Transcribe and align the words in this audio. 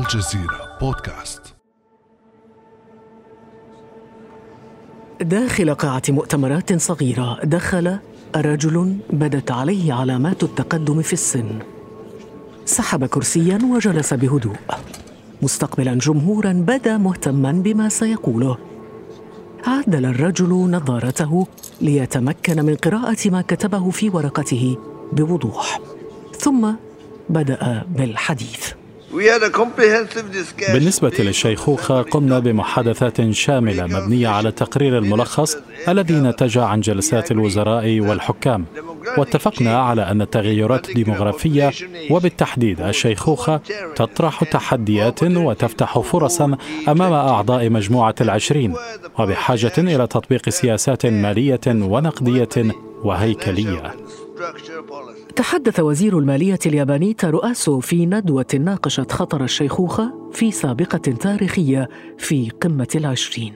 الجزيرة 0.00 0.78
بودكاست. 0.80 1.54
داخل 5.20 5.74
قاعة 5.74 6.02
مؤتمرات 6.08 6.80
صغيرة 6.80 7.40
دخل 7.44 7.98
رجل 8.36 8.96
بدت 9.10 9.50
عليه 9.50 9.92
علامات 9.92 10.42
التقدم 10.42 11.02
في 11.02 11.12
السن. 11.12 11.58
سحب 12.64 13.04
كرسيا 13.04 13.58
وجلس 13.74 14.14
بهدوء. 14.14 14.56
مستقبلا 15.42 15.94
جمهورا 15.94 16.52
بدا 16.52 16.96
مهتما 16.96 17.52
بما 17.52 17.88
سيقوله. 17.88 18.58
عدل 19.66 20.06
الرجل 20.06 20.48
نظارته 20.48 21.46
ليتمكن 21.80 22.64
من 22.64 22.74
قراءة 22.74 23.30
ما 23.30 23.42
كتبه 23.42 23.90
في 23.90 24.08
ورقته 24.08 24.76
بوضوح. 25.12 25.80
ثم 26.38 26.72
بدأ 27.28 27.84
بالحديث. 27.88 28.79
بالنسبة 30.72 31.12
للشيخوخة 31.18 32.02
قمنا 32.02 32.38
بمحادثات 32.38 33.30
شاملة 33.30 33.86
مبنية 33.86 34.28
على 34.28 34.48
التقرير 34.48 34.98
الملخص 34.98 35.56
الذي 35.88 36.14
نتج 36.14 36.58
عن 36.58 36.80
جلسات 36.80 37.30
الوزراء 37.30 38.00
والحكام. 38.00 38.64
واتفقنا 39.18 39.82
على 39.82 40.02
أن 40.02 40.22
التغيرات 40.22 40.88
الديمغرافية 40.88 41.72
وبالتحديد 42.10 42.80
الشيخوخة 42.80 43.60
تطرح 43.96 44.44
تحديات 44.44 45.22
وتفتح 45.22 45.98
فرصا 45.98 46.56
أمام 46.88 47.12
أعضاء 47.12 47.70
مجموعة 47.70 48.14
العشرين 48.20 48.74
وبحاجة 49.18 49.72
إلى 49.78 50.06
تطبيق 50.06 50.48
سياسات 50.48 51.06
مالية 51.06 51.60
ونقدية 51.66 52.72
وهيكلية. 53.04 53.94
تحدث 55.36 55.80
وزير 55.80 56.18
المالية 56.18 56.58
الياباني 56.66 57.14
تارؤاسو 57.14 57.80
في 57.80 58.06
ندوة 58.06 58.46
ناقشت 58.54 59.12
خطر 59.12 59.44
الشيخوخة 59.44 60.30
في 60.32 60.50
سابقة 60.50 60.98
تاريخية 60.98 61.88
في 62.18 62.50
قمة 62.50 62.88
العشرين. 62.94 63.54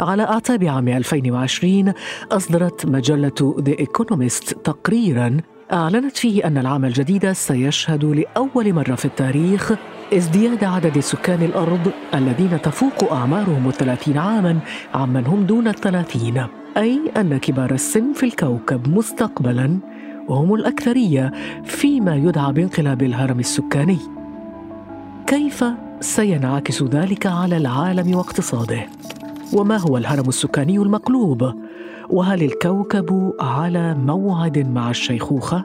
على 0.00 0.22
أعتاب 0.22 0.64
عام 0.64 0.88
2020 0.88 1.92
أصدرت 2.32 2.86
مجلة 2.86 3.54
The 3.58 3.82
Economist 3.82 4.62
تقريراً 4.64 5.36
أعلنت 5.72 6.16
فيه 6.16 6.46
أن 6.46 6.58
العام 6.58 6.84
الجديد 6.84 7.32
سيشهد 7.32 8.04
لأول 8.04 8.72
مرة 8.72 8.94
في 8.94 9.04
التاريخ 9.04 9.72
ازدياد 10.14 10.64
عدد 10.64 11.00
سكان 11.00 11.42
الأرض 11.42 11.92
الذين 12.14 12.62
تفوق 12.62 13.12
أعمارهم 13.12 13.68
الثلاثين 13.68 14.18
عاماً 14.18 14.58
عمن 14.94 15.26
هم 15.26 15.42
دون 15.42 15.68
الثلاثين 15.68 16.46
أي 16.76 17.00
أن 17.16 17.38
كبار 17.38 17.70
السن 17.70 18.12
في 18.12 18.26
الكوكب 18.26 18.88
مستقبلاً 18.88 19.78
وهم 20.28 20.54
الأكثرية 20.54 21.32
فيما 21.64 22.16
يدعى 22.16 22.52
بانقلاب 22.52 23.02
الهرم 23.02 23.40
السكاني. 23.40 23.98
كيف 25.26 25.64
سينعكس 26.00 26.82
ذلك 26.82 27.26
على 27.26 27.56
العالم 27.56 28.14
واقتصاده؟ 28.14 28.86
وما 29.52 29.76
هو 29.76 29.96
الهرم 29.96 30.28
السكاني 30.28 30.78
المقلوب؟ 30.78 31.54
وهل 32.10 32.42
الكوكب 32.42 33.32
على 33.40 33.94
موعد 33.94 34.58
مع 34.58 34.90
الشيخوخة؟ 34.90 35.64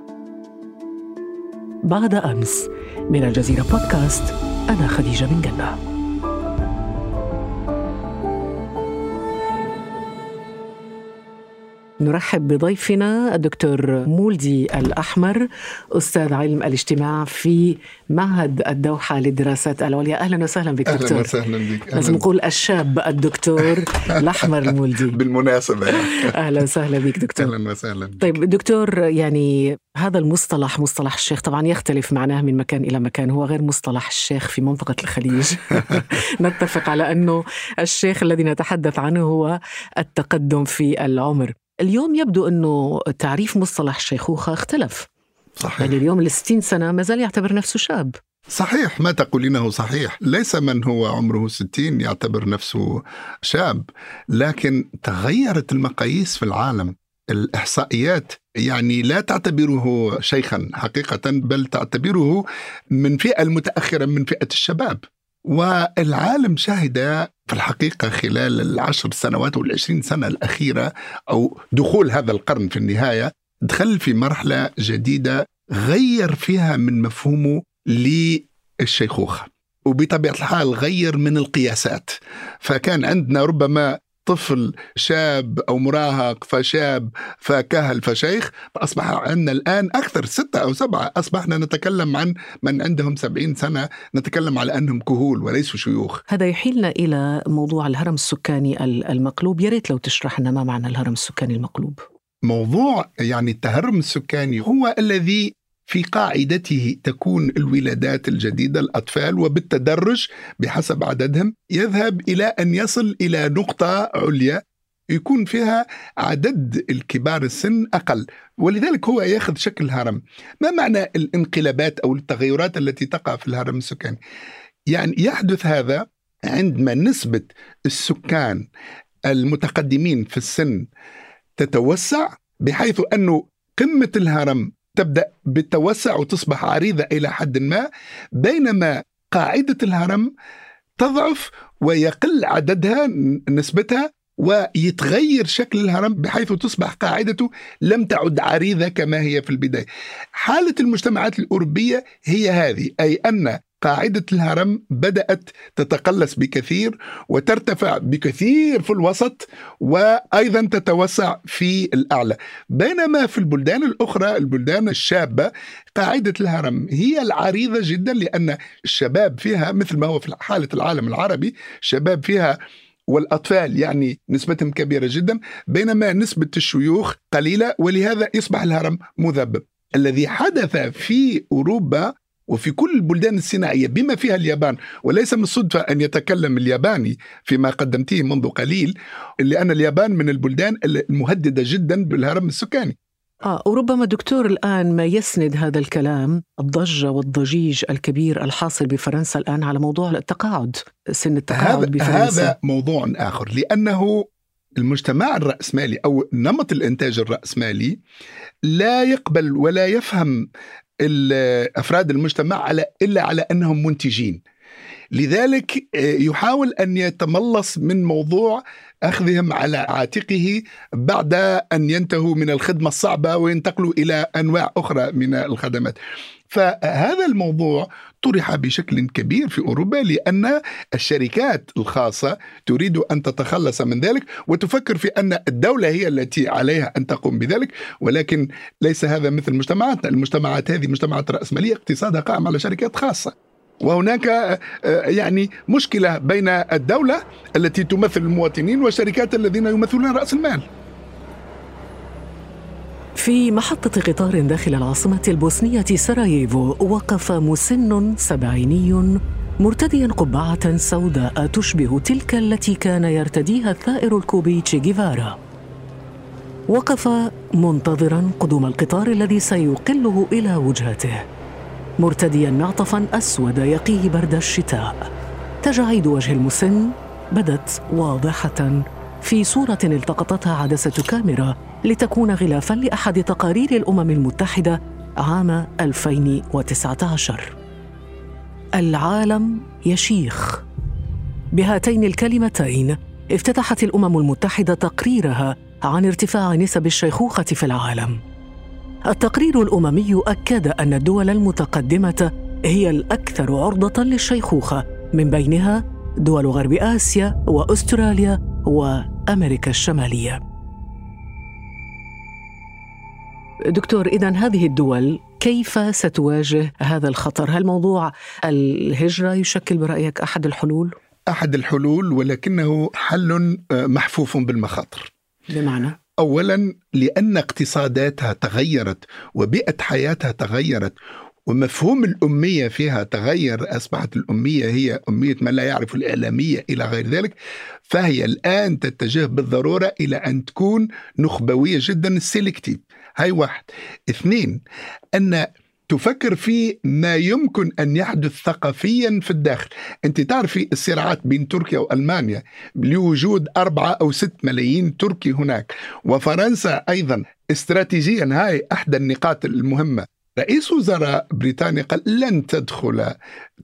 بعد 1.83 2.16
أمس 2.16 2.70
من 3.09 3.23
الجزيرة 3.23 3.66
بودكاست 3.72 4.33
أنا 4.70 4.88
خديجة 4.88 5.25
بن 5.25 5.42
جنة. 5.42 5.92
نرحب 12.02 12.47
بضيفنا 12.47 13.36
الدكتور 13.36 14.05
مولدي 14.05 14.66
الأحمر 14.80 15.47
أستاذ 15.91 16.33
علم 16.33 16.63
الاجتماع 16.63 17.25
في 17.25 17.77
معهد 18.09 18.61
الدوحة 18.67 19.19
للدراسات 19.19 19.83
العليا. 19.83 20.19
أهلا 20.19 20.44
وسهلا 20.44 20.71
بك 20.71 20.89
دكتور. 20.89 21.17
أهلا 21.17 21.19
وسهلا 21.19 21.58
بك. 21.58 21.94
لازم 21.94 22.14
نقول 22.16 22.41
الشاب 22.41 22.99
الدكتور 23.08 23.83
الأحمر 24.09 24.58
المولدي 24.58 25.05
بالمناسبة. 25.17 25.89
أهلا 26.36 26.64
وسهلا 26.64 26.99
بك 26.99 27.20
دكتور. 27.20 27.45
أهلا 27.55 27.70
وسهلا 27.71 28.05
بك. 28.05 28.21
طيب 28.21 28.49
دكتور 28.49 28.98
يعني 28.98 29.77
هذا 29.98 30.17
المصطلح 30.20 30.80
مصطلح 30.80 31.14
الشيخ 31.14 31.42
طبعا 31.42 31.67
يختلف 31.67 32.14
معناه 32.14 32.42
من 32.42 32.58
مكان 32.58 32.83
إلى 32.83 32.99
مكان. 32.99 33.30
هو 33.30 33.45
غير 33.45 33.61
مصطلح 33.61 34.08
الشيخ 34.08 34.48
في 34.48 34.61
منطقة 34.61 34.95
الخليج. 35.03 35.53
نتفق 36.42 36.89
على 36.89 37.11
أنه 37.11 37.43
الشيخ 37.80 38.23
الذي 38.23 38.43
نتحدث 38.43 38.99
عنه 38.99 39.21
هو 39.21 39.59
التقدم 39.98 40.64
في 40.64 41.05
العمر. 41.05 41.53
اليوم 41.82 42.16
يبدو 42.16 42.48
أنه 42.48 43.00
تعريف 43.20 43.58
مصطلح 43.58 43.95
الشيخوخة 43.95 44.54
اختلف. 44.54 45.08
صحيح. 45.56 45.82
يعني 45.82 45.98
اليوم 45.98 46.20
الستين 46.20 46.61
سنة 46.61 46.92
ما 46.92 47.04
زال 47.04 47.20
يعتبر 47.20 47.54
نفسه 47.54 47.78
شاب. 47.78 48.16
صحيح 48.48 49.02
ما 49.02 49.11
تقولينه 49.11 49.70
صحيح. 49.70 50.17
ليس 50.22 50.56
من 50.56 50.83
هو 50.83 51.06
عمره 51.06 51.48
ستين 51.48 52.02
يعتبر 52.02 52.50
نفسه 52.50 53.04
شاب 53.42 53.89
لكن 54.30 54.89
تغيرت 55.04 55.72
المقاييس 55.72 56.38
في 56.38 56.44
العالم. 56.44 56.95
الإحصائيات 57.30 58.33
يعني 58.56 59.02
لا 59.02 59.22
تعتبره 59.22 60.17
شيخا 60.20 60.70
حقيقة 60.73 61.32
بل 61.32 61.66
تعتبره 61.66 62.45
من 62.89 63.17
فئة 63.17 63.42
المتأخرة 63.42 64.06
من 64.06 64.26
فئة 64.26 64.48
الشباب. 64.52 65.00
والعالم 65.43 66.58
شهد 66.58 66.98
في 67.48 67.54
الحقيقة 67.54 68.09
خلال 68.09 68.61
العشر 68.61 69.11
سنوات 69.11 69.58
والعشرين 69.58 70.02
سنة 70.02 70.27
الأخيرة 70.27 70.93
أو 71.30 71.59
دخول 71.71 72.11
هذا 72.11 72.31
القرن 72.31 72.67
في 72.67 72.77
النهاية 72.77 73.31
دخل 73.61 73.99
في 73.99 74.14
مرحلة 74.14 74.70
جديدة 74.80 75.48
غير 75.71 76.36
فيها 76.36 76.77
من 76.77 77.02
مفهومه 77.02 77.61
للشيخوخة 77.86 79.45
وبطبيعة 79.86 80.33
الحال 80.33 80.70
غير 80.70 81.17
من 81.17 81.37
القياسات. 81.37 82.09
فكان 82.59 83.05
عندنا 83.05 83.45
ربما 83.45 83.99
طفل 84.26 84.73
شاب 84.95 85.60
أو 85.60 85.78
مراهق 85.78 86.44
فشاب 86.44 87.10
فكهل 87.38 88.02
فشيخ 88.02 88.52
فأصبح 88.76 89.11
عندنا 89.11 89.52
الآن 89.52 89.89
أكثر 89.95 90.26
ستة 90.26 90.60
أو 90.60 90.73
سبعة. 90.73 91.11
أصبحنا 91.17 91.58
نتكلم 91.58 92.17
عن 92.17 92.33
من 92.64 92.82
عندهم 92.82 93.16
سبعين 93.16 93.56
سنة 93.56 93.89
نتكلم 94.16 94.60
على 94.60 94.78
أنهم 94.78 95.00
كهول 95.00 95.44
وليسوا 95.44 95.80
شيوخ. 95.80 96.22
هذا 96.28 96.48
يحيلنا 96.48 96.89
إلى 96.89 97.44
موضوع 97.48 97.88
الهرم 97.88 98.14
السكاني 98.14 98.83
المقلوب. 98.83 99.62
يا 99.62 99.70
ريت 99.70 99.89
لو 99.89 99.98
تشرح 99.98 100.39
لنا 100.39 100.52
ما 100.52 100.64
معنى 100.64 100.88
الهرم 100.88 101.14
السكاني 101.14 101.56
المقلوب. 101.56 102.00
موضوع 102.44 103.12
يعني 103.20 103.52
التهرم 103.52 104.00
السكاني 104.00 104.62
هو 104.62 104.95
الذي 105.00 105.56
في 105.86 106.04
قاعدته 106.04 106.98
تكون 107.04 107.49
الولادات 107.49 108.27
الجديدة 108.27 108.80
الأطفال 108.80 109.39
وبالتدرج 109.39 110.27
بحسب 110.60 111.04
عددهم 111.04 111.55
يذهب 111.70 112.30
إلى 112.30 112.45
أن 112.45 112.76
يصل 112.76 113.16
إلى 113.21 113.49
نقطة 113.49 114.11
عليا 114.16 114.64
يكون 115.10 115.45
فيها 115.45 115.86
عدد 116.17 116.86
الكبار 116.89 117.44
السن 117.44 117.88
أقل 117.94 118.26
ولذلك 118.58 119.10
هو 119.10 119.21
ياخذ 119.21 119.55
شكل 119.55 119.89
هرم 119.89 120.21
ما 120.61 120.71
معنى 120.71 121.04
الانقلابات 121.04 122.00
أو 122.00 122.15
التغيرات 122.15 122.77
التي 122.77 123.05
تقع 123.05 123.36
في 123.36 123.48
الهرم 123.48 123.77
السكاني؟ 123.77 124.20
يعني 124.88 125.15
يحدث 125.17 125.65
هذا 125.65 126.08
عندما 126.44 126.94
نسبة 126.94 127.42
السكان 127.86 128.68
المتقدمين 129.25 130.24
في 130.24 130.38
السن 130.38 130.88
تتوسع 131.57 132.33
بحيث 132.60 133.01
أنه 133.13 133.48
قمة 133.77 134.12
الهرم 134.15 134.71
تبدأ 134.98 135.25
بالتوسع 135.45 136.15
وتصبح 136.15 136.65
عريضة 136.65 137.07
إلى 137.12 137.30
حد 137.30 137.57
ما 137.57 137.89
بينما 138.31 139.04
قاعدة 139.31 139.77
الهرم 139.83 140.36
تضعف 140.98 141.51
ويقل 141.81 142.45
عددها 142.45 143.07
نسبتها 143.50 144.12
ويتغير 144.38 145.45
شكل 145.45 145.80
الهرم 145.80 146.13
بحيث 146.13 146.53
تصبح 146.53 146.94
قاعدته 146.94 147.50
لم 147.81 148.06
تعد 148.06 148.39
عريضة 148.39 148.88
كما 148.88 149.21
هي 149.21 149.42
في 149.42 149.50
البداية. 149.50 149.86
حالة 150.31 150.75
المجتمعات 150.80 151.39
الأوروبية 151.39 152.03
هي 152.24 152.50
هذه 152.50 152.89
أي 153.00 153.15
أن 153.15 153.59
قاعدة 153.83 154.25
الهرم 154.33 154.83
بدأت 154.89 155.50
تتقلص 155.75 156.35
بكثير 156.35 156.97
وترتفع 157.30 157.97
بكثير 157.97 158.81
في 158.81 158.89
الوسط 158.89 159.47
وأيضا 159.80 160.62
تتوسع 160.62 161.38
في 161.45 161.85
الأعلى. 161.85 162.38
بينما 162.69 163.25
في 163.25 163.38
البلدان 163.38 163.83
الأخرى 163.83 164.38
البلدان 164.38 164.89
الشابة 164.89 165.51
قاعدة 165.95 166.33
الهرم 166.41 166.88
هي 166.89 167.21
العريضة 167.21 167.80
جدا 167.81 168.13
لأن 168.13 168.57
الشباب 168.83 169.39
فيها 169.39 169.71
مثل 169.71 169.97
ما 169.97 170.07
هو 170.07 170.19
في 170.19 170.35
حالة 170.39 170.69
العالم 170.74 171.07
العربي 171.07 171.56
الشباب 171.81 172.25
فيها 172.25 172.57
والأطفال 173.07 173.80
يعني 173.80 174.19
نسبتهم 174.30 174.71
كبيرة 174.71 175.07
جدا 175.09 175.39
بينما 175.68 176.13
نسبة 176.13 176.50
الشيوخ 176.57 177.13
قليلة 177.33 177.75
ولهذا 177.80 178.30
يصبح 178.33 178.62
الهرم 178.62 179.00
مذبب. 179.18 179.63
الذي 179.95 180.27
حدث 180.27 180.77
في 180.77 181.45
أوروبا 181.51 182.13
وفي 182.48 182.72
كل 182.72 182.92
البلدان 182.95 183.38
الصناعية 183.38 183.88
بما 183.88 184.16
فيها 184.16 184.36
اليابان 184.36 184.78
وليس 185.04 185.34
من 185.34 185.44
الصدفة 185.44 185.80
أن 185.80 186.01
يتكلم 186.01 186.57
الياباني 186.57 187.18
فيما 187.44 187.69
قدمته 187.69 188.24
منذ 188.24 188.50
قليل 188.50 189.00
لأن 189.40 189.72
اليابان 189.72 190.12
من 190.12 190.30
البلدان 190.30 190.78
المهددة 190.86 191.63
جدا 191.66 192.06
بالهرم 192.06 192.48
السكاني. 192.48 192.98
آه 193.45 193.63
وربما 193.66 194.06
دكتور 194.06 194.45
الآن 194.45 194.95
ما 194.95 195.06
يسند 195.06 195.56
هذا 195.57 195.80
الكلام 195.80 196.44
الضجة 196.60 197.12
والضجيج 197.12 197.84
الكبير 197.90 198.44
الحاصل 198.44 198.86
بفرنسا 198.86 199.40
الآن 199.40 199.63
على 199.63 199.80
موضوع 199.80 200.12
التقاعد 200.12 200.75
سن 201.12 201.38
التقاعد 201.38 201.78
هذا 201.78 201.86
بفرنسا. 201.86 202.42
هذا 202.44 202.60
موضوع 202.63 203.12
آخر 203.16 203.51
لأنه 203.56 204.25
المجتمع 204.78 205.38
الرأسمالي 205.38 205.98
أو 206.06 206.30
نمط 206.34 206.72
الإنتاج 206.72 207.19
الرأسمالي 207.19 208.00
لا 208.63 209.04
يقبل 209.04 209.57
ولا 209.57 209.88
يفهم 209.88 210.50
أفراد 211.75 212.09
المجتمع 212.09 212.55
على 212.55 212.85
إلا 213.01 213.21
على 213.21 213.41
أنهم 213.41 213.83
منتجين. 213.85 214.41
لذلك 215.11 215.88
آه، 215.95 216.13
يحاول 216.13 216.73
أن 216.79 216.97
يتملص 216.97 217.77
من 217.77 218.03
موضوع 218.03 218.63
أخذهم 219.03 219.53
على 219.53 219.77
عاتقه 219.77 220.63
بعد 220.94 221.33
أن 221.73 221.89
ينتهوا 221.89 222.35
من 222.35 222.50
الخدمة 222.50 222.88
الصعبة 222.88 223.38
وينتقلوا 223.38 223.94
إلى 223.97 224.25
أنواع 224.35 224.71
أخرى 224.77 225.11
من 225.11 225.33
الخدمات. 225.33 225.97
فهذا 226.53 227.25
الموضوع 227.25 227.89
طرح 228.21 228.55
بشكل 228.55 229.07
كبير 229.07 229.50
في 229.50 229.61
أوروبا 229.61 229.97
لأن 229.97 230.61
الشركات 230.94 231.71
الخاصة 231.77 232.38
تريد 232.65 232.97
أن 232.97 233.21
تتخلص 233.21 233.81
من 233.81 233.99
ذلك 233.99 234.23
وتفكر 234.47 234.97
في 234.97 235.07
أن 235.07 235.39
الدولة 235.47 235.88
هي 235.88 236.07
التي 236.07 236.47
عليها 236.47 236.94
أن 236.97 237.06
تقوم 237.07 237.39
بذلك 237.39 237.71
ولكن 238.01 238.47
ليس 238.81 239.06
هذا 239.06 239.29
مثل 239.29 239.53
مجتمعاتنا، 239.53 240.09
المجتمعات 240.09 240.71
هذه 240.71 240.88
مجتمعات 240.88 241.31
رأسمالية 241.31 241.73
اقتصادها 241.73 242.21
قائم 242.21 242.47
على 242.47 242.59
شركات 242.59 242.95
خاصة. 242.95 243.52
وهناك 243.83 244.27
آه، 244.27 244.59
يعني 245.09 245.50
مشكلة 245.69 246.18
بين 246.18 246.47
الدولة 246.47 247.21
التي 247.56 247.83
تمثل 247.83 248.21
المواطنين 248.21 248.81
والشركات 248.81 249.35
الذين 249.35 249.68
يمثلون 249.68 250.18
رأس 250.18 250.33
المال. 250.33 250.62
في 253.15 253.51
محطة 253.51 254.01
قطار 254.01 254.39
داخل 254.41 254.75
العاصمة 254.75 255.21
البوسنية 255.27 255.85
سراييفو 255.95 256.75
وقف 256.80 257.31
مسن 257.31 258.15
سبعيني 258.18 259.19
مرتديا 259.59 260.07
قبعة 260.07 260.77
سوداء 260.77 261.45
تشبه 261.45 262.00
تلك 262.00 262.35
التي 262.35 262.75
كان 262.75 263.03
يرتديها 263.03 263.71
الثائر 263.71 264.18
الكوبي 264.18 264.62
تشي 264.62 264.80
جيفارا. 264.80 265.39
وقف 266.69 267.09
منتظرا 267.53 268.31
قدوم 268.39 268.65
القطار 268.65 269.07
الذي 269.07 269.39
سيقله 269.39 270.27
إلى 270.31 270.56
وجهته. 270.56 271.24
مرتديا 272.00 272.51
معطفا 272.51 273.07
أسود 273.13 273.57
يقيه 273.57 274.10
برد 274.10 274.36
الشتاء. 274.36 275.12
تجاعيد 275.63 276.07
وجه 276.07 276.31
المسن 276.31 276.90
بدت 277.31 277.81
واضحة. 277.94 278.84
في 279.22 279.44
صورة 279.44 279.78
التقطتها 279.84 280.56
عدسة 280.56 281.04
كاميرا 281.07 281.56
لتكون 281.84 282.31
غلافا 282.31 282.74
لأحد 282.74 283.24
تقارير 283.24 283.72
الأمم 283.72 284.10
المتحدة 284.10 284.81
عام 285.18 285.68
2019 285.80 287.56
العالم 288.75 289.60
يشيخ. 289.86 290.62
بهاتين 291.54 292.04
الكلمتين 292.04 292.98
افتتحت 293.31 293.84
الأمم 293.84 294.18
المتحدة 294.18 294.74
تقريرها 294.74 295.56
عن 295.84 296.06
ارتفاع 296.06 296.56
نسب 296.56 296.86
الشيخوخة 296.86 297.44
في 297.44 297.66
العالم. 297.66 298.19
التقرير 299.07 299.61
الأممي 299.61 300.21
أكد 300.27 300.67
أن 300.67 300.94
الدول 300.94 301.29
المتقدمة 301.29 302.31
هي 302.65 302.89
الأكثر 302.89 303.55
عرضة 303.55 304.03
للشيخوخة 304.03 304.85
من 305.13 305.29
بينها 305.29 305.83
دول 306.17 306.47
غرب 306.47 306.73
آسيا 306.73 307.44
وأستراليا 307.47 308.61
وأمريكا 308.65 309.69
الشمالية. 309.69 310.39
دكتور 313.65 314.07
اذا 314.07 314.29
هذه 314.29 314.65
الدول 314.65 315.19
كيف 315.39 315.95
ستواجه 315.95 316.73
هذا 316.79 317.07
الخطر؟ 317.07 317.49
هل 317.49 317.65
موضوع 317.65 318.11
الهجرة 318.45 319.33
يشكل 319.33 319.77
برأيك 319.77 320.21
أحد 320.21 320.45
الحلول؟ 320.45 320.91
أحد 321.27 321.56
الحلول 321.56 322.11
ولكنه 322.11 322.89
حل 322.95 323.57
محفوف 323.71 324.38
بالمخاطر. 324.38 325.13
بمعنى؟ 325.49 326.02
اولا 326.19 326.75
لأن 326.94 327.38
اقتصاداتها 327.38 328.33
تغيرت 328.33 329.06
وبيئة 329.33 329.75
حياتها 329.81 330.31
تغيرت 330.31 330.94
ومفهوم 331.45 332.04
الأمية 332.04 332.68
فيها 332.68 333.04
تغير 333.04 333.77
أصبحت 333.77 334.15
الأمية 334.15 334.65
هي 334.65 335.00
أمية 335.10 335.36
من 335.42 335.51
لا 335.56 335.63
يعرف 335.63 335.95
الإعلامية 335.95 336.65
إلى 336.69 336.86
غير 336.86 337.07
ذلك 337.07 337.36
فهي 337.83 338.25
الآن 338.25 338.80
تتجه 338.80 339.25
بالضرورة 339.25 339.94
إلى 340.00 340.15
أن 340.15 340.45
تكون 340.45 340.88
نخبوية 341.19 341.80
جدا 341.81 342.19
سيلكتيف 342.19 342.77
هاي 343.18 343.31
واحد. 343.31 343.63
اثنين 344.09 344.62
أن 345.13 345.48
تفكر 345.94 346.36
في 346.36 346.80
ما 346.84 347.16
يمكن 347.16 347.72
أن 347.80 347.95
يحدث 347.95 348.31
ثقافيا 348.31 349.19
في 349.22 349.31
الداخل. 349.31 349.69
أنت 350.06 350.22
تعرفي 350.22 350.69
الصراعات 350.74 351.22
بين 351.25 351.48
تركيا 351.48 351.80
وألمانيا 351.80 352.44
لوجود 352.75 353.48
أربعة 353.57 353.92
أو 354.01 354.12
ست 354.12 354.34
ملايين 354.44 354.98
تركي 354.98 355.31
هناك. 355.31 355.74
وفرنسا 356.06 356.84
أيضا. 356.90 357.24
استراتيجيا 357.51 358.30
هاي 358.31 358.68
أحدى 358.72 358.98
النقاط 358.98 359.45
المهمة. 359.45 360.06
رئيس 360.40 360.72
وزراء 360.72 361.28
بريطانيا 361.31 361.84
قال 361.84 362.01
لن 362.06 362.45
تدخل 362.45 363.13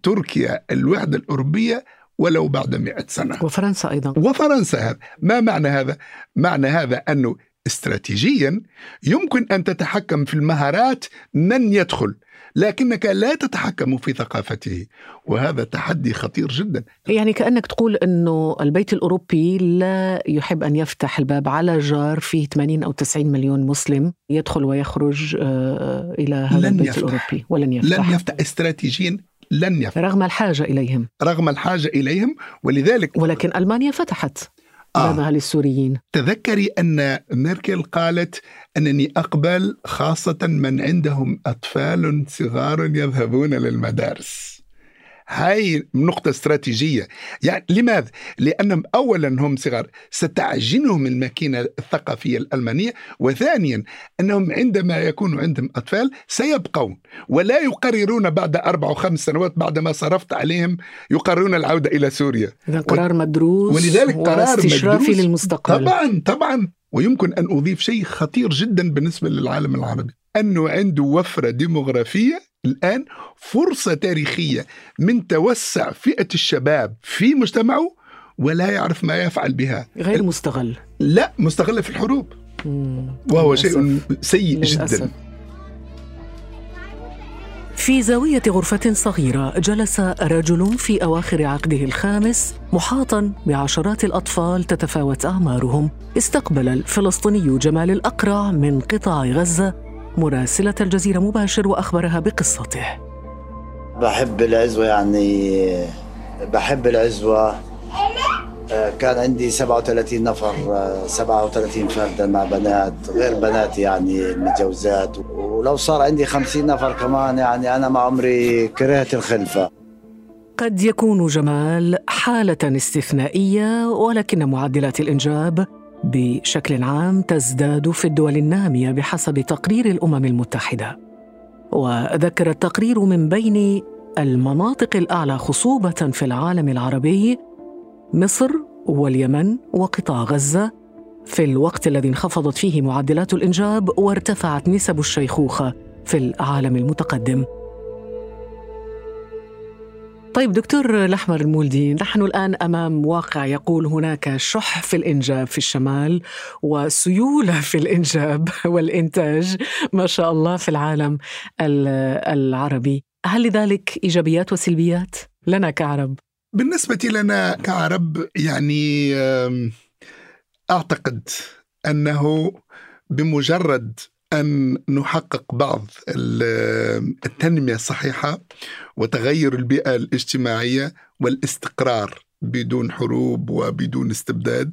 تركيا 0.04 0.64
الوحدة 0.72 1.18
الأوروبية 1.18 1.86
ولو 2.18 2.48
بعد 2.48 2.76
مئة 2.76 3.06
سنة. 3.08 3.44
وفرنسا 3.44 3.92
أيضا. 3.92 4.14
وفرنسا 4.18 4.78
هذا. 4.78 5.00
ما 5.22 5.42
معنى 5.42 5.68
هذا؟ 5.68 5.98
معنى 6.36 6.68
هذا 6.68 6.98
أنه 6.98 7.36
استراتيجيا 7.68 8.62
يمكن 9.04 9.46
أن 9.52 9.64
تتحكم 9.64 10.26
في 10.26 10.34
المهارات 10.34 11.06
من 11.34 11.74
يدخل 11.74 12.16
لكنك 12.56 13.06
لا 13.06 13.36
تتحكم 13.36 13.98
في 13.98 14.14
ثقافته 14.14 14.86
وهذا 15.26 15.64
تحدي 15.64 16.14
خطير 16.14 16.48
جدا. 16.48 16.84
يعني 17.08 17.34
كأنك 17.34 17.68
تقول 17.68 17.96
إنه 17.96 18.56
البيت 18.62 18.94
الأوروبي 18.94 19.58
لا 19.58 20.24
يحب 20.28 20.64
أن 20.64 20.76
يفتح 20.76 21.20
الباب 21.20 21.48
على 21.48 21.80
جار 21.80 22.20
فيه 22.20 22.48
80 22.48 22.84
أو 22.84 22.92
90 22.92 23.28
مليون 23.28 23.66
مسلم 23.66 24.14
يدخل 24.30 24.64
ويخرج 24.66 25.38
آه، 25.40 26.16
إلى 26.20 26.36
هذا 26.36 26.68
البيت 26.68 26.88
يفتح. 26.88 26.98
الأوروبي. 26.98 27.46
ولن 27.50 27.74
يفتح. 27.74 28.10
لن 28.10 28.16
يفتح. 28.16 28.36
استراتيجيا 28.42 29.18
لن 29.52 29.82
يفتح. 29.82 29.98
رغم 30.02 30.24
الحاجة 30.24 30.64
إليهم. 30.64 31.08
رغم 31.24 31.50
الحاجة 31.50 31.88
إليهم 31.88 32.36
ولذلك 32.64 33.18
ولكن 33.18 33.52
ألمانيا 33.56 33.92
فتحت. 33.92 34.38
بابها 34.96 35.28
آه. 35.28 35.32
للسوريين 35.32 36.00
تذكري 36.12 36.66
أن 36.66 37.20
ميركل 37.32 37.84
قالت 37.84 38.42
أنني 38.78 39.12
أقبل 39.18 39.78
خاصة 39.86 40.38
من 40.42 40.82
عندهم 40.82 41.42
أطفال 41.46 42.26
صغار 42.28 42.86
يذهبون 42.86 43.54
للمدارس 43.54 44.62
هاي 45.30 45.88
نقطة 45.96 46.30
استراتيجية. 46.30 47.08
يعني 47.44 47.66
لماذا؟ 47.70 48.08
لأنهم 48.40 48.84
أولا 48.96 49.28
هم 49.28 49.56
صغار 49.56 49.88
ستعجنهم 50.12 51.08
الماكينة 51.08 51.60
الثقافية 51.80 52.38
الألمانية 52.38 52.94
وثانيا 53.20 53.84
أنهم 54.20 54.52
عندما 54.52 54.98
يكون 54.98 55.40
عندهم 55.40 55.70
أطفال 55.76 56.12
سيبقون 56.28 57.00
ولا 57.30 57.60
يقررون 57.60 58.30
بعد 58.30 58.56
أربع 58.56 58.90
وخمس 58.90 59.26
سنوات 59.26 59.54
بعد 59.58 59.80
ما 59.80 59.92
صرفت 59.92 60.34
عليهم 60.34 60.78
يقررون 61.12 61.56
العودة 61.56 61.90
إلى 61.90 62.10
سوريا. 62.10 62.52
إذا 62.70 62.80
قرار 62.80 63.14
مدروس 63.14 63.76
ولذلك 63.76 64.16
قرار 64.16 64.60
استشرافي 64.60 65.12
للمستقبل. 65.12 65.86
طبعا 65.86 66.22
طبعا. 66.26 66.72
ويمكن 66.92 67.34
أن 67.34 67.48
أضيف 67.52 67.80
شيء 67.80 68.04
خطير 68.04 68.50
جدا 68.50 68.92
بالنسبة 68.92 69.30
للعالم 69.30 69.76
العربي 69.76 70.14
أنه 70.36 70.70
عنده 70.70 71.04
وفرة 71.04 71.50
ديموغرافية 71.50 72.49
الآن 72.66 73.06
فرصة 73.36 73.94
تاريخية 73.94 74.66
من 75.00 75.28
توسع 75.28 75.92
فئة 75.92 76.28
الشباب 76.34 76.96
في 77.02 77.36
مجتمعه 77.36 77.92
ولا 78.38 78.70
يعرف 78.70 79.04
ما 79.04 79.18
يفعل 79.18 79.54
بها. 79.54 79.88
غير 79.98 80.24
مستغل. 80.24 80.78
لا 81.00 81.34
مستغلة 81.40 81.82
في 81.82 81.90
الحروب. 81.90 82.28
وهو 83.32 83.56
شيء 83.56 84.00
سيء 84.22 84.62
جدا. 84.62 85.10
في 87.76 88.02
زاوية 88.02 88.42
غرفة 88.48 88.94
صغيرة 88.94 89.60
جلس 89.60 90.00
رجل 90.00 90.78
في 90.78 91.04
أواخر 91.04 91.46
عقده 91.46 91.84
الخامس 91.84 92.56
محاطا 92.74 93.34
بعشرات 93.46 94.04
الأطفال 94.04 94.64
تتفاوت 94.64 95.26
أعمارهم. 95.26 95.90
استقبل 96.18 96.70
الفلسطيني 96.70 97.58
جمال 97.58 97.92
الأقرع 97.92 98.52
من 98.52 98.80
قطاع 98.80 99.26
غزة 99.26 99.89
مراسلة 100.20 100.76
الجزيرة 100.82 101.20
مباشر 101.20 101.68
وأخبرها 101.68 102.20
بقصته. 102.20 102.86
بحب 104.02 104.42
العزوة 104.42 104.86
يعني 104.86 105.88
بحب 106.54 106.88
العزوة. 106.88 107.56
آه، 108.72 108.90
كان 109.00 109.18
عندي 109.18 109.50
37 109.50 110.24
نفر 110.24 110.54
37 111.08 111.84
آه، 111.84 111.88
فردا 111.88 112.28
مع 112.28 112.44
بنات 112.44 112.94
غير 113.16 113.34
بناتي 113.34 113.82
يعني 113.82 114.32
المتجوزات 114.32 115.18
ولو 115.18 115.76
صار 115.76 116.02
عندي 116.02 116.26
50 116.26 116.66
نفر 116.66 116.94
كمان 116.94 117.38
يعني 117.38 117.76
أنا 117.76 117.90
مع 117.90 118.02
عمري 118.02 118.68
كرهت 118.68 119.14
الخلفة. 119.14 119.70
قد 120.58 120.82
يكون 120.82 121.28
جمال 121.28 121.98
حالة 122.08 122.58
استثنائية 122.64 123.88
ولكن 123.88 124.50
معدلات 124.50 125.00
الإنجاب 125.00 125.66
بشكل 126.04 126.84
عام 126.84 127.22
تزداد 127.22 127.92
في 127.92 128.06
الدول 128.06 128.38
النامية 128.38 128.92
بحسب 128.92 129.40
تقرير 129.40 129.86
الأمم 129.86 130.26
المتحدة. 130.26 131.00
وذكر 131.72 132.50
التقرير 132.50 133.00
من 133.00 133.30
بين 133.30 133.82
المناطق 134.18 134.96
الأعلى 134.96 135.38
خصوبة 135.38 135.90
في 135.90 136.26
العالم 136.26 136.70
العربي 136.70 137.40
مصر 138.14 138.50
واليمن 138.86 139.58
وقطاع 139.74 140.24
غزة. 140.24 140.72
في 141.26 141.44
الوقت 141.44 141.88
الذي 141.88 142.08
انخفضت 142.08 142.58
فيه 142.58 142.82
معدلات 142.82 143.34
الإنجاب 143.34 144.00
وارتفعت 144.00 144.70
نسب 144.70 145.00
الشيخوخة 145.00 145.74
في 146.06 146.18
العالم 146.18 146.76
المتقدم. 146.76 147.46
طيب 150.34 150.52
دكتور 150.52 151.06
الأحمر 151.06 151.42
المولدي 151.42 151.94
نحن 151.94 152.22
الآن 152.22 152.56
أمام 152.56 153.06
واقع 153.06 153.46
يقول 153.46 153.86
هناك 153.86 154.38
شح 154.38 154.82
في 154.82 154.96
الإنجاب 154.96 155.48
في 155.48 155.58
الشمال 155.58 156.22
وسيولة 156.62 157.62
في 157.62 157.78
الإنجاب 157.78 158.50
والإنتاج 158.66 159.58
ما 159.94 160.08
شاء 160.08 160.32
الله 160.32 160.58
في 160.58 160.70
العالم 160.70 161.18
العربي 161.62 163.04
هل 163.26 163.48
لذلك 163.48 164.00
إيجابيات 164.04 164.54
وسلبيات 164.54 165.16
لنا 165.48 165.72
كعرب؟ 165.72 166.20
بالنسبة 166.54 167.00
لنا 167.04 167.56
كعرب 167.56 168.28
يعني 168.36 169.14
أعتقد 170.72 171.30
أنه 171.86 172.54
بمجرد 173.10 174.00
أن 174.34 174.78
نحقق 174.90 175.56
بعض 175.56 175.86
التنمية 177.26 177.76
الصحيحة 177.76 178.40
وتغير 178.98 179.54
البيئة 179.54 179.96
الاجتماعية 179.96 180.94
والاستقرار 181.20 182.20
بدون 182.42 182.92
حروب 182.92 183.50
وبدون 183.50 184.12
استبداد 184.12 184.72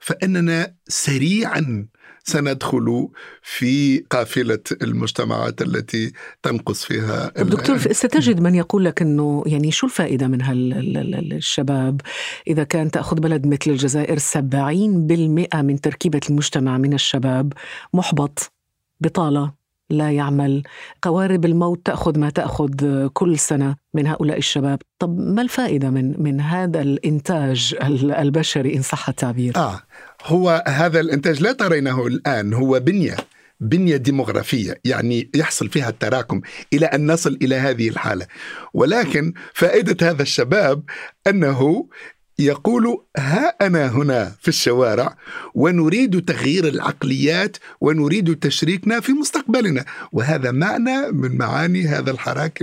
فإننا 0.00 0.74
سريعا 0.88 1.86
سندخل 2.24 3.08
في 3.42 3.98
قافلة 3.98 4.58
المجتمعات 4.82 5.62
التي 5.62 6.12
تنقص 6.42 6.84
فيها 6.84 7.28
طب 7.28 7.50
دكتور 7.50 7.78
ستجد 7.78 8.40
من 8.40 8.54
يقول 8.54 8.84
لك 8.84 9.02
أنه 9.02 9.42
يعني 9.46 9.70
شو 9.70 9.86
الفائدة 9.86 10.28
من 10.28 10.42
هالشباب 10.42 12.00
إذا 12.46 12.64
كان 12.64 12.90
تأخذ 12.90 13.16
بلد 13.16 13.46
مثل 13.46 13.70
الجزائر 13.70 14.18
70% 14.18 15.56
من 15.56 15.80
تركيبة 15.80 16.20
المجتمع 16.30 16.78
من 16.78 16.92
الشباب 16.94 17.52
محبط؟ 17.94 18.52
بطالة 19.02 19.52
لا 19.90 20.10
يعمل. 20.10 20.62
قوارب 21.02 21.44
الموت 21.44 21.86
تأخذ 21.86 22.18
ما 22.18 22.30
تأخذ 22.30 23.06
كل 23.08 23.38
سنة 23.38 23.76
من 23.94 24.06
هؤلاء 24.06 24.38
الشباب. 24.38 24.78
طب 24.98 25.18
ما 25.18 25.42
الفائدة 25.42 25.90
من 25.90 26.22
من 26.22 26.40
هذا 26.40 26.80
الإنتاج 26.80 27.76
البشري 28.18 28.76
إن 28.76 28.82
صح 28.82 29.08
التعبير؟ 29.08 29.56
آه 29.56 29.80
هو 30.24 30.64
هذا 30.66 31.00
الإنتاج 31.00 31.42
لا 31.42 31.52
ترينه 31.52 32.06
الآن. 32.06 32.54
هو 32.54 32.80
بنية 32.80 33.16
بنية 33.60 33.96
ديموغرافيه 33.96 34.80
يعني 34.84 35.30
يحصل 35.34 35.68
فيها 35.68 35.88
التراكم 35.88 36.40
إلى 36.72 36.86
أن 36.86 37.12
نصل 37.12 37.38
إلى 37.42 37.54
هذه 37.54 37.88
الحالة. 37.88 38.26
ولكن 38.74 39.32
فائدة 39.54 40.10
هذا 40.10 40.22
الشباب 40.22 40.82
أنه 41.26 41.88
يقول 42.38 43.04
ها 43.16 43.48
أنا 43.66 43.88
هنا 43.88 44.32
في 44.40 44.48
الشوارع 44.48 45.16
ونريد 45.54 46.24
تغيير 46.24 46.68
العقليات 46.68 47.56
ونريد 47.80 48.38
تشريكنا 48.38 49.00
في 49.00 49.12
مستقبلنا. 49.12 49.84
وهذا 50.12 50.50
معنى 50.50 51.12
من 51.12 51.36
معاني 51.38 51.82
هذا 51.86 52.10
الحراك 52.10 52.62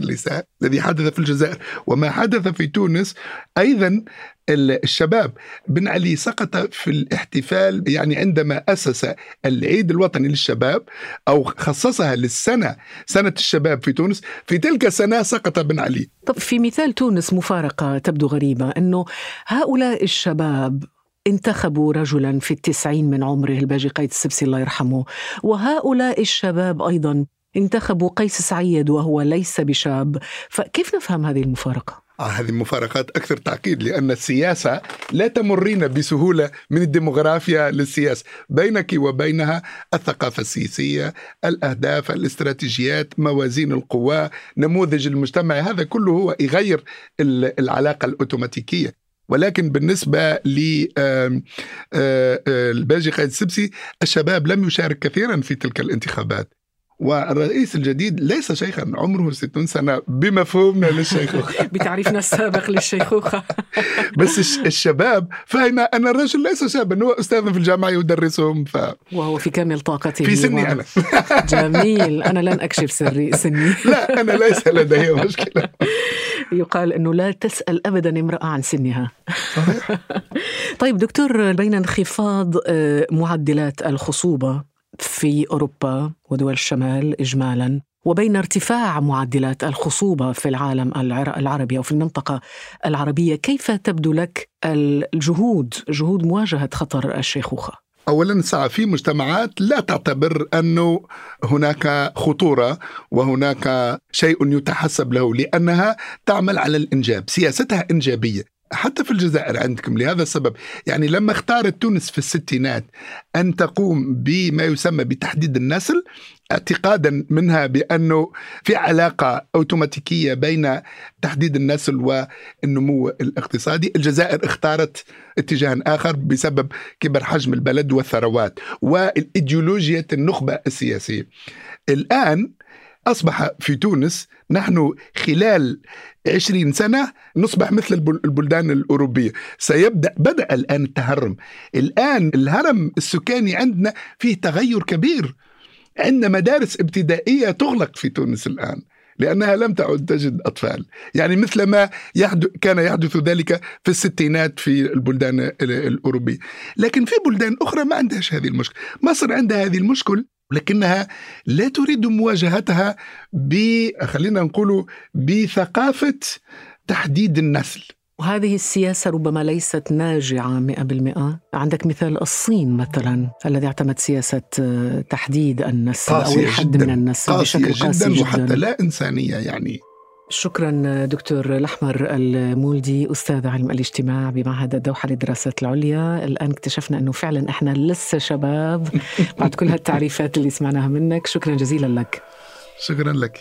الذي 0.61 0.81
حدث 0.81 1.13
في 1.13 1.19
الجزائر. 1.19 1.57
وما 1.87 2.11
حدث 2.11 2.47
في 2.47 2.67
تونس 2.67 3.15
أيضا 3.57 4.03
الشباب. 4.49 5.31
بن 5.67 5.87
علي 5.87 6.15
سقط 6.15 6.73
في 6.73 6.89
الاحتفال 6.89 7.83
يعني 7.87 8.15
عندما 8.15 8.63
أسس 8.69 9.13
العيد 9.45 9.91
الوطني 9.91 10.27
للشباب 10.27 10.83
أو 11.27 11.43
خصصها 11.43 12.15
للسنة 12.15 12.75
سنة 13.05 13.33
الشباب 13.37 13.83
في 13.83 13.93
تونس. 13.93 14.21
في 14.45 14.57
تلك 14.57 14.85
السنة 14.85 15.21
سقط 15.21 15.59
بن 15.59 15.79
علي. 15.79 16.09
طب 16.25 16.39
في 16.39 16.59
مثال 16.59 16.93
تونس 16.93 17.33
مفارقة 17.33 17.97
تبدو 17.97 18.27
غريبة 18.27 18.69
أنه 18.69 19.05
هؤلاء 19.47 20.03
الشباب 20.03 20.83
انتخبوا 21.27 21.93
رجلا 21.93 22.39
في 22.39 22.51
التسعين 22.51 23.09
من 23.09 23.23
عمره 23.23 23.51
الباجي 23.51 23.87
قيد 23.87 24.09
السبسي 24.09 24.45
الله 24.45 24.59
يرحمه 24.59 25.05
وهؤلاء 25.43 26.21
الشباب 26.21 26.81
أيضا 26.81 27.25
انتخبوا 27.57 28.09
قيس 28.09 28.41
سعيد 28.41 28.89
وهو 28.89 29.21
ليس 29.21 29.61
بشاب. 29.61 30.17
فكيف 30.49 30.95
نفهم 30.95 31.25
هذه 31.25 31.41
المفارقة؟ 31.41 32.08
آه 32.19 32.27
هذه 32.27 32.51
مفارقات 32.51 33.09
أكثر 33.09 33.37
تعقيد 33.37 33.83
لأن 33.83 34.11
السياسة 34.11 34.81
لا 35.11 35.27
تمر 35.27 35.87
بسهولة 35.87 36.51
من 36.69 36.81
الديموغرافيا 36.81 37.71
للسياسة. 37.71 38.25
بينك 38.49 38.93
وبينها 38.97 39.63
الثقافة 39.93 40.41
السياسية 40.41 41.13
الأهداف 41.45 42.11
الاستراتيجيات 42.11 43.19
موازين 43.19 43.71
القوى 43.71 44.29
نموذج 44.57 45.07
المجتمع 45.07 45.55
هذا 45.55 45.83
كله 45.83 46.11
هو 46.11 46.35
يغير 46.39 46.83
العلاقة 47.59 48.05
الأوتوماتيكية. 48.05 48.95
ولكن 49.29 49.69
بالنسبة 49.69 50.39
للباجي 51.93 53.09
قائد 53.09 53.29
السبسي 53.29 53.71
الشباب 54.03 54.47
لم 54.47 54.67
يشارك 54.67 54.99
كثيرا 54.99 55.41
في 55.41 55.55
تلك 55.55 55.79
الانتخابات. 55.79 56.53
والرئيس 56.99 57.75
الجديد 57.75 58.19
ليس 58.19 58.51
شيخا 58.51 58.91
عمره 58.95 59.31
60 59.31 59.67
سنة 59.67 60.01
بمفهومنا 60.07 60.85
للشيخوخة 60.85 61.65
بتعريفنا 61.73 62.19
السابق 62.19 62.69
للشيخوخة 62.69 63.43
بس 64.19 64.59
الشباب 64.65 65.27
فهم 65.45 65.79
أن 65.79 66.07
الرجل 66.07 66.43
ليس 66.43 66.63
شابا 66.63 67.05
هو 67.05 67.11
أستاذ 67.11 67.51
في 67.51 67.57
الجامعة 67.57 67.89
يدرسهم 67.89 68.63
ف... 68.65 68.77
وهو 69.11 69.37
في 69.37 69.49
كامل 69.49 69.79
طاقته. 69.79 70.25
في 70.25 70.35
سني 70.35 70.71
أنا. 70.71 70.83
جميل. 71.53 72.23
أنا 72.23 72.39
لن 72.39 72.59
أكشف 72.59 72.91
سري 72.91 73.31
سني. 73.31 73.73
لا 73.85 74.21
أنا 74.21 74.31
ليس 74.31 74.67
لدي 74.67 75.11
مشكلة. 75.11 75.69
يقال 76.51 76.93
أنه 76.93 77.13
لا 77.13 77.31
تسأل 77.31 77.87
أبدا 77.87 78.19
امرأة 78.19 78.45
عن 78.45 78.61
سنها. 78.61 79.11
طيب 80.79 80.97
دكتور 80.97 81.51
بين 81.51 81.73
انخفاض 81.73 82.55
آه، 82.67 83.07
معدلات 83.11 83.81
الخصوبة 83.85 84.68
في 85.01 85.45
أوروبا 85.51 86.11
ودول 86.29 86.53
الشمال 86.53 87.21
اجمالا 87.21 87.81
وبين 88.05 88.35
ارتفاع 88.35 88.99
معدلات 88.99 89.63
الخصوبة 89.63 90.31
في 90.31 90.49
العالم 90.49 90.91
العربي 91.37 91.77
أو 91.77 91.83
في 91.83 91.91
المنطقة 91.91 92.41
العربية 92.85 93.35
كيف 93.35 93.71
تبدو 93.71 94.13
لك 94.13 94.49
الجهود 94.65 95.73
جهود 95.89 96.25
مواجهة 96.25 96.69
خطر 96.73 97.17
الشيخوخه 97.17 97.73
اولا 98.07 98.41
ساعة 98.41 98.67
في 98.67 98.85
مجتمعات 98.85 99.61
لا 99.61 99.79
تعتبر 99.79 100.47
انه 100.53 101.01
هناك 101.43 102.11
خطورة 102.15 102.79
وهناك 103.11 103.97
شيء 104.11 104.57
يتحسب 104.57 105.13
له 105.13 105.35
لأنها 105.35 105.97
تعمل 106.25 106.57
على 106.57 106.77
الإنجاب 106.77 107.23
سياستها 107.29 107.85
إنجابية. 107.91 108.43
حتى 108.73 109.03
في 109.03 109.11
الجزائر 109.11 109.59
عندكم 109.59 109.97
لهذا 109.97 110.23
السبب. 110.23 110.53
يعني 110.87 111.07
لما 111.07 111.31
اختارت 111.31 111.81
تونس 111.81 112.11
في 112.11 112.17
الستينات 112.17 112.85
أن 113.35 113.55
تقوم 113.55 114.15
بما 114.15 114.63
يسمى 114.63 115.03
بتحديد 115.03 115.55
النسل 115.55 116.03
اعتقادا 116.51 117.25
منها 117.29 117.65
بأنه 117.65 118.31
في 118.63 118.75
علاقة 118.75 119.47
أوتوماتيكية 119.55 120.33
بين 120.33 120.81
تحديد 121.21 121.55
النسل 121.55 121.95
والنمو 121.95 123.09
الاقتصادي. 123.09 123.91
الجزائر 123.95 124.45
اختارت 124.45 125.03
اتجاه 125.37 125.77
آخر 125.87 126.15
بسبب 126.15 126.67
كبر 126.99 127.23
حجم 127.23 127.53
البلد 127.53 127.91
والثروات 127.91 128.59
والإيديولوجية 128.81 130.07
النخبة 130.13 130.59
السياسية. 130.67 131.27
الآن 131.89 132.51
أصبح 133.07 133.49
في 133.59 133.75
تونس 133.75 134.27
نحن 134.51 134.93
خلال 135.15 135.81
عشرين 136.27 136.71
سنة 136.71 137.13
نصبح 137.35 137.71
مثل 137.71 137.95
البلدان 138.25 138.71
الأوروبية. 138.71 139.31
سيبدأ 139.57 140.13
بدأ 140.17 140.53
الآن 140.53 140.83
التهرم. 140.83 141.35
الآن 141.75 142.31
الهرم 142.35 142.91
السكاني 142.97 143.55
عندنا 143.55 143.93
فيه 144.19 144.35
تغير 144.35 144.83
كبير. 144.83 145.35
عندنا 145.99 146.27
مدارس 146.27 146.79
ابتدائية 146.79 147.51
تغلق 147.51 147.97
في 147.97 148.09
تونس 148.09 148.47
الآن 148.47 148.81
لأنها 149.19 149.55
لم 149.55 149.73
تعد 149.73 150.05
تجد 150.05 150.41
أطفال. 150.45 150.85
يعني 151.15 151.35
مثل 151.35 151.63
ما 151.63 151.89
يحدث 152.15 152.47
كان 152.61 152.79
يحدث 152.79 153.17
ذلك 153.17 153.61
في 153.83 153.91
الستينات 153.91 154.59
في 154.59 154.93
البلدان 154.93 155.51
الأوروبية. 155.61 156.37
لكن 156.77 157.05
في 157.05 157.15
بلدان 157.25 157.55
أخرى 157.61 157.83
ما 157.83 157.95
عندهاش 157.95 158.33
هذه 158.33 158.47
المشكلة. 158.47 158.81
مصر 159.03 159.33
عندها 159.33 159.65
هذه 159.65 159.77
المشكلة 159.77 160.38
لكنها 160.51 161.07
لا 161.45 161.69
تريد 161.69 162.05
مواجهتها 162.05 162.95
ب 163.33 163.55
خلينا 164.03 164.41
نقول 164.41 164.85
بثقافة 165.13 166.19
تحديد 166.87 167.37
النسل. 167.37 167.83
وهذه 168.19 168.55
السياسة 168.55 169.11
ربما 169.11 169.43
ليست 169.43 169.91
ناجعة 169.91 170.59
مئة 170.59 170.83
بالمئة. 170.83 171.39
عندك 171.53 171.85
مثال 171.87 172.21
الصين 172.21 172.77
مثلا 172.77 173.29
الذي 173.45 173.67
اعتمد 173.67 173.99
سياسة 173.99 174.41
تحديد 175.09 175.61
النسل 175.61 176.13
أو 176.13 176.33
الحد 176.33 176.77
من 176.83 176.89
النسل 176.89 177.33
بشكل 177.33 177.73
قاسي 177.73 178.05
جدا, 178.05 178.13
جدا. 178.13 178.21
وحتى 178.21 178.55
لا 178.55 178.77
إنسانية 178.79 179.35
يعني. 179.35 179.79
شكرا 180.29 181.05
دكتور 181.05 181.55
الأحمر 181.55 182.07
المولدي 182.09 183.11
أستاذ 183.11 183.47
علم 183.47 183.71
الاجتماع 183.71 184.29
بمعهد 184.29 184.75
الدوحة 184.75 185.09
للدراسات 185.09 185.61
العليا. 185.61 186.25
الآن 186.25 186.51
اكتشفنا 186.51 186.97
أنه 186.97 187.11
فعلا 187.11 187.49
إحنا 187.49 187.73
لسه 187.73 188.17
شباب 188.17 188.87
بعد 189.39 189.55
كل 189.55 189.67
هالتعريفات 189.67 190.37
اللي 190.37 190.49
سمعناها 190.49 190.87
منك. 190.87 191.27
شكرا 191.27 191.55
جزيلا 191.55 191.99
لك. 191.99 192.23
شكرا 192.79 193.13
لك. 193.13 193.39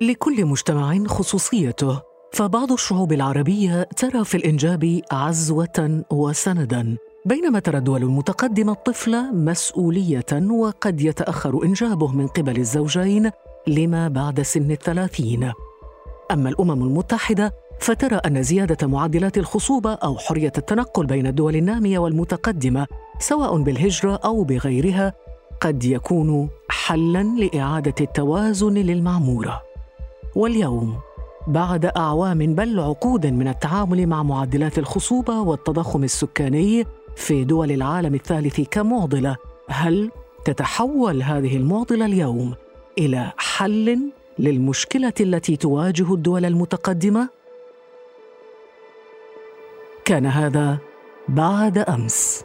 لكل 0.00 0.44
مجتمع 0.44 1.04
خصوصيته 1.06 2.02
فبعض 2.32 2.72
الشعوب 2.72 3.12
العربية 3.12 3.82
ترى 3.82 4.24
في 4.24 4.36
الإنجاب 4.36 5.00
عزوة 5.12 6.04
وسندا 6.10 6.96
بينما 7.26 7.58
ترى 7.58 7.78
الدول 7.78 8.02
المتقدمة 8.02 8.72
الطفل 8.72 9.34
مسؤولية 9.34 10.50
وقد 10.50 11.00
يتأخر 11.00 11.64
إنجابه 11.64 12.12
من 12.12 12.26
قبل 12.26 12.56
الزوجين 12.56 13.30
لما 13.66 14.08
بعد 14.08 14.42
سن 14.42 14.70
الثلاثين. 14.70 15.52
أما 16.30 16.48
الأمم 16.48 16.82
المتحدة 16.82 17.54
فترى 17.80 18.16
أن 18.16 18.42
زيادة 18.42 18.86
معدلات 18.86 19.38
الخصوبة 19.38 19.92
أو 19.94 20.18
حرية 20.18 20.52
التنقل 20.58 21.06
بين 21.06 21.26
الدول 21.26 21.56
النامية 21.56 21.98
والمتقدمة 21.98 22.86
سواء 23.18 23.62
بالهجرة 23.62 24.20
أو 24.24 24.44
بغيرها 24.44 25.14
قد 25.60 25.84
يكون 25.84 26.48
حلاً 26.68 27.22
لإعادة 27.22 27.94
التوازن 28.00 28.74
للمعمورة. 28.74 29.62
واليوم 30.36 30.98
بعد 31.46 31.84
أعوام 31.86 32.54
بل 32.54 32.80
عقود 32.80 33.26
من 33.26 33.48
التعامل 33.48 34.06
مع 34.06 34.22
معدلات 34.22 34.78
الخصوبة 34.78 35.40
والتضخم 35.40 36.04
السكاني 36.04 36.86
في 37.16 37.44
دول 37.44 37.72
العالم 37.72 38.14
الثالث 38.14 38.60
كمعضلة 38.60 39.36
هل 39.68 40.10
تتحول 40.44 41.22
هذه 41.22 41.56
المعضلة 41.56 42.04
اليوم؟ 42.04 42.54
إلى 42.98 43.32
حل 43.38 44.10
للمشكلة 44.38 45.12
التي 45.20 45.56
تواجه 45.56 46.14
الدول 46.14 46.44
المتقدمة؟ 46.44 47.28
كان 50.04 50.26
هذا 50.26 50.78
بعد 51.28 51.78
أمس 51.78 52.44